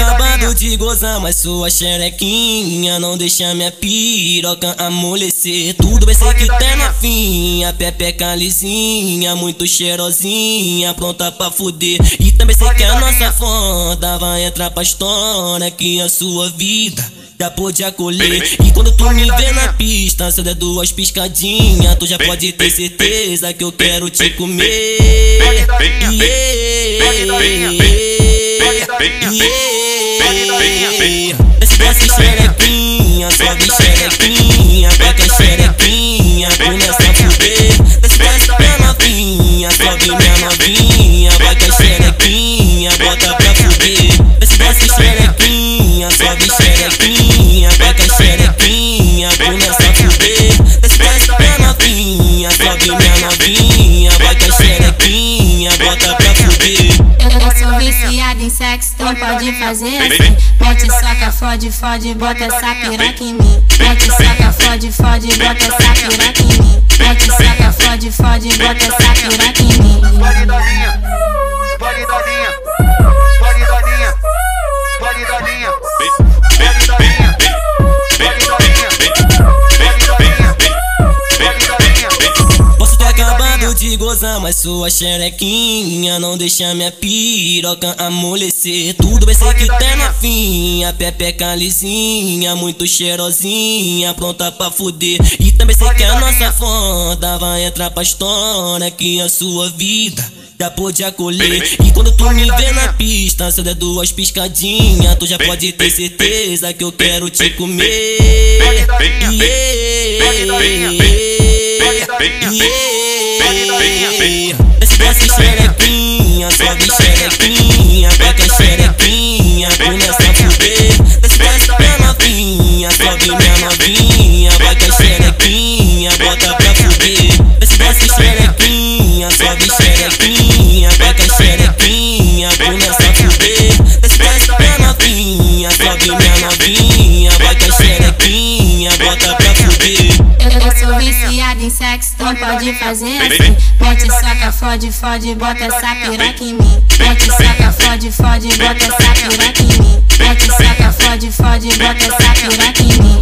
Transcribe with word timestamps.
acabando 0.00 0.54
de 0.54 0.76
gozar, 0.76 1.20
mas 1.20 1.36
sua 1.36 1.68
xerequinha 1.68 3.00
não 3.00 3.18
deixa 3.18 3.52
minha 3.54 3.72
piroca 3.72 4.74
amolecer. 4.78 5.74
Tudo 5.74 6.06
vai 6.06 6.14
ser 6.14 6.34
que 6.34 6.46
tá 6.46 6.76
na 6.76 6.92
finha, 6.94 7.72
pepeca 7.72 8.34
lisinha, 8.36 9.34
muito 9.34 9.66
cheirosinha, 9.66 10.94
pronta 10.94 11.32
pra 11.32 11.50
fuder. 11.50 11.98
E 12.20 12.30
também 12.32 12.54
sei 12.56 12.68
que 12.74 12.84
a 12.84 13.00
nossa 13.00 13.32
foda 13.32 14.18
vai 14.18 14.44
entrar 14.44 14.70
pra 14.70 14.82
história 14.82 15.70
que 15.70 16.00
a 16.00 16.08
sua 16.08 16.48
vida 16.50 17.04
já 17.40 17.50
pode 17.50 17.82
acolher. 17.82 18.42
E 18.64 18.72
quando 18.72 18.92
tu 18.92 19.10
me 19.10 19.24
vê 19.24 19.52
na 19.52 19.72
pista, 19.72 20.30
se 20.30 20.42
der 20.42 20.54
duas 20.54 20.92
piscadinhas, 20.92 21.96
tu 21.96 22.06
já 22.06 22.18
pode 22.18 22.52
ter 22.52 22.70
certeza 22.70 23.52
que 23.52 23.64
eu 23.64 23.72
quero 23.72 24.08
te 24.08 24.30
comer. 24.30 24.98
Esse 29.00 29.67
desce 31.98 32.14
xerequinha, 32.14 33.28
sobe 33.30 33.68
xerequinha, 33.76 34.88
pega 34.98 35.28
xerequinha, 35.36 36.48
começa 36.56 37.02
a 37.02 37.14
fuder. 37.14 37.72
Desce 38.00 38.46
pra 38.46 38.78
novinha, 38.86 39.68
sobe 39.70 40.06
minha 40.16 40.38
novinha, 40.38 41.30
que 41.58 41.72
xerequinha, 41.72 42.90
bota 42.98 43.34
pra 43.34 43.54
fuder. 43.54 44.12
Desce 44.38 44.88
xerequinha, 44.94 46.08
sobe 46.10 46.48
xerequinha, 46.56 47.68
pega 47.78 48.16
xerequinha, 48.16 49.28
começa 49.36 49.82
a 49.82 49.94
fuder. 49.94 50.78
Desce 50.80 51.26
pra 51.26 51.58
novinha, 51.58 52.50
sobe 52.50 52.96
minha 52.96 53.18
novinha, 53.18 54.10
que 54.38 54.52
xerequinha, 54.52 55.70
bota 55.78 56.17
viciada 58.48 58.48
em 58.48 58.50
sexo, 58.50 58.94
então 58.94 59.14
pode 59.14 59.52
fazer 59.52 59.98
assim. 59.98 60.36
Soca, 60.86 61.32
fode, 61.32 61.70
fode, 61.70 62.14
bota 62.14 62.44
essa 62.44 62.74
piroca 62.74 63.24
em 63.24 63.34
mim. 63.34 63.64
Mete 63.78 64.06
soca, 64.06 64.52
fode, 64.52 64.92
fode, 64.92 65.28
bota 65.36 65.64
essa 65.64 65.92
piroca 65.94 66.42
em 66.42 66.62
mim. 66.62 66.82
Mete 66.98 67.26
soca, 67.26 67.72
fode, 67.72 68.10
fode, 68.10 68.48
bota 68.58 68.84
essa 68.84 69.14
piroca 69.14 69.62
em 69.62 69.82
mim. 69.82 70.00
Mas 84.40 84.56
sua 84.56 84.90
xerequinha 84.90 86.18
não 86.18 86.36
deixa 86.36 86.74
minha 86.74 86.90
piroca 86.90 87.94
amolecer. 87.98 88.94
Tudo 88.94 89.24
vai 89.24 89.34
ser 89.34 89.54
que 89.54 89.66
tá 89.66 89.96
na 89.96 90.12
finha, 90.12 90.92
pepeca 90.92 91.54
lisinha, 91.54 92.56
muito 92.56 92.84
cheirosinha, 92.86 94.12
pronta 94.14 94.50
pra 94.50 94.72
fuder. 94.72 95.20
E 95.38 95.52
também 95.52 95.76
sei 95.76 95.88
que 95.94 96.02
a 96.02 96.18
nossa 96.18 96.52
foda 96.52 97.38
vai 97.38 97.64
entrar 97.64 97.90
pra 97.90 98.02
história 98.02 98.90
que 98.90 99.20
a 99.20 99.28
sua 99.28 99.70
vida 99.70 100.32
já 100.60 100.68
pode 100.70 101.04
acolher. 101.04 101.62
E 101.84 101.92
quando 101.92 102.10
tu 102.10 102.28
me 102.30 102.44
vê 102.44 102.72
na 102.72 102.92
pista, 102.94 103.50
se 103.52 103.62
der 103.62 103.76
duas 103.76 104.10
piscadinhas, 104.10 105.14
tu 105.16 105.26
já 105.26 105.38
pode 105.38 105.70
ter 105.72 105.90
certeza 105.90 106.72
que 106.72 106.82
eu 106.82 106.90
quero 106.90 107.30
te 107.30 107.50
comer. 107.50 108.18
Esse 114.82 114.98
desce 114.98 115.28
xerequinha, 115.30 116.50
sobe 116.50 116.90
xerequinha, 116.92 118.10
pega 118.18 118.46
xerequinha, 118.54 119.68
começa 119.82 120.30
a 120.30 120.34
fuder. 120.34 121.18
Desce 121.38 121.66
pra 121.68 122.06
novinha, 122.06 122.90
sobe 122.90 123.34
minha 123.34 123.58
novinha, 123.58 124.50
vai 124.58 124.76
que 124.76 124.92
xerequinha, 124.92 126.10
bota 126.18 126.54
pra 126.54 126.74
fuder. 126.74 127.42
Desce 127.58 127.78
desce 127.78 128.08
xerequinha, 128.14 129.30
sobe 129.30 129.70
xerequinha, 129.70 130.47
viciada 141.18 141.62
em 141.62 141.70
sexo, 141.70 142.12
então 142.14 142.34
pode 142.34 142.72
fazer 142.74 143.18
assim. 143.20 143.56
Mete 143.80 144.06
soca, 144.06 144.52
fode, 144.52 144.92
fode, 144.92 145.34
bota 145.34 145.64
essa 145.64 145.94
piroca 145.96 146.44
em 146.44 146.54
mim. 146.54 146.84
Mete 146.98 147.26
soca, 147.26 147.72
fode, 147.72 148.12
fode, 148.12 148.48
bota 148.56 148.84
essa 148.84 149.12
piroca 149.14 149.62
em 149.62 149.82
mim. 149.82 150.04
Mete 150.18 150.46
soca, 150.46 150.92
fode, 150.92 151.32
fode, 151.32 151.68
bota 151.76 152.04
essa 152.04 152.32
piroca 152.34 152.82
em 152.82 153.02
mim. 153.02 153.20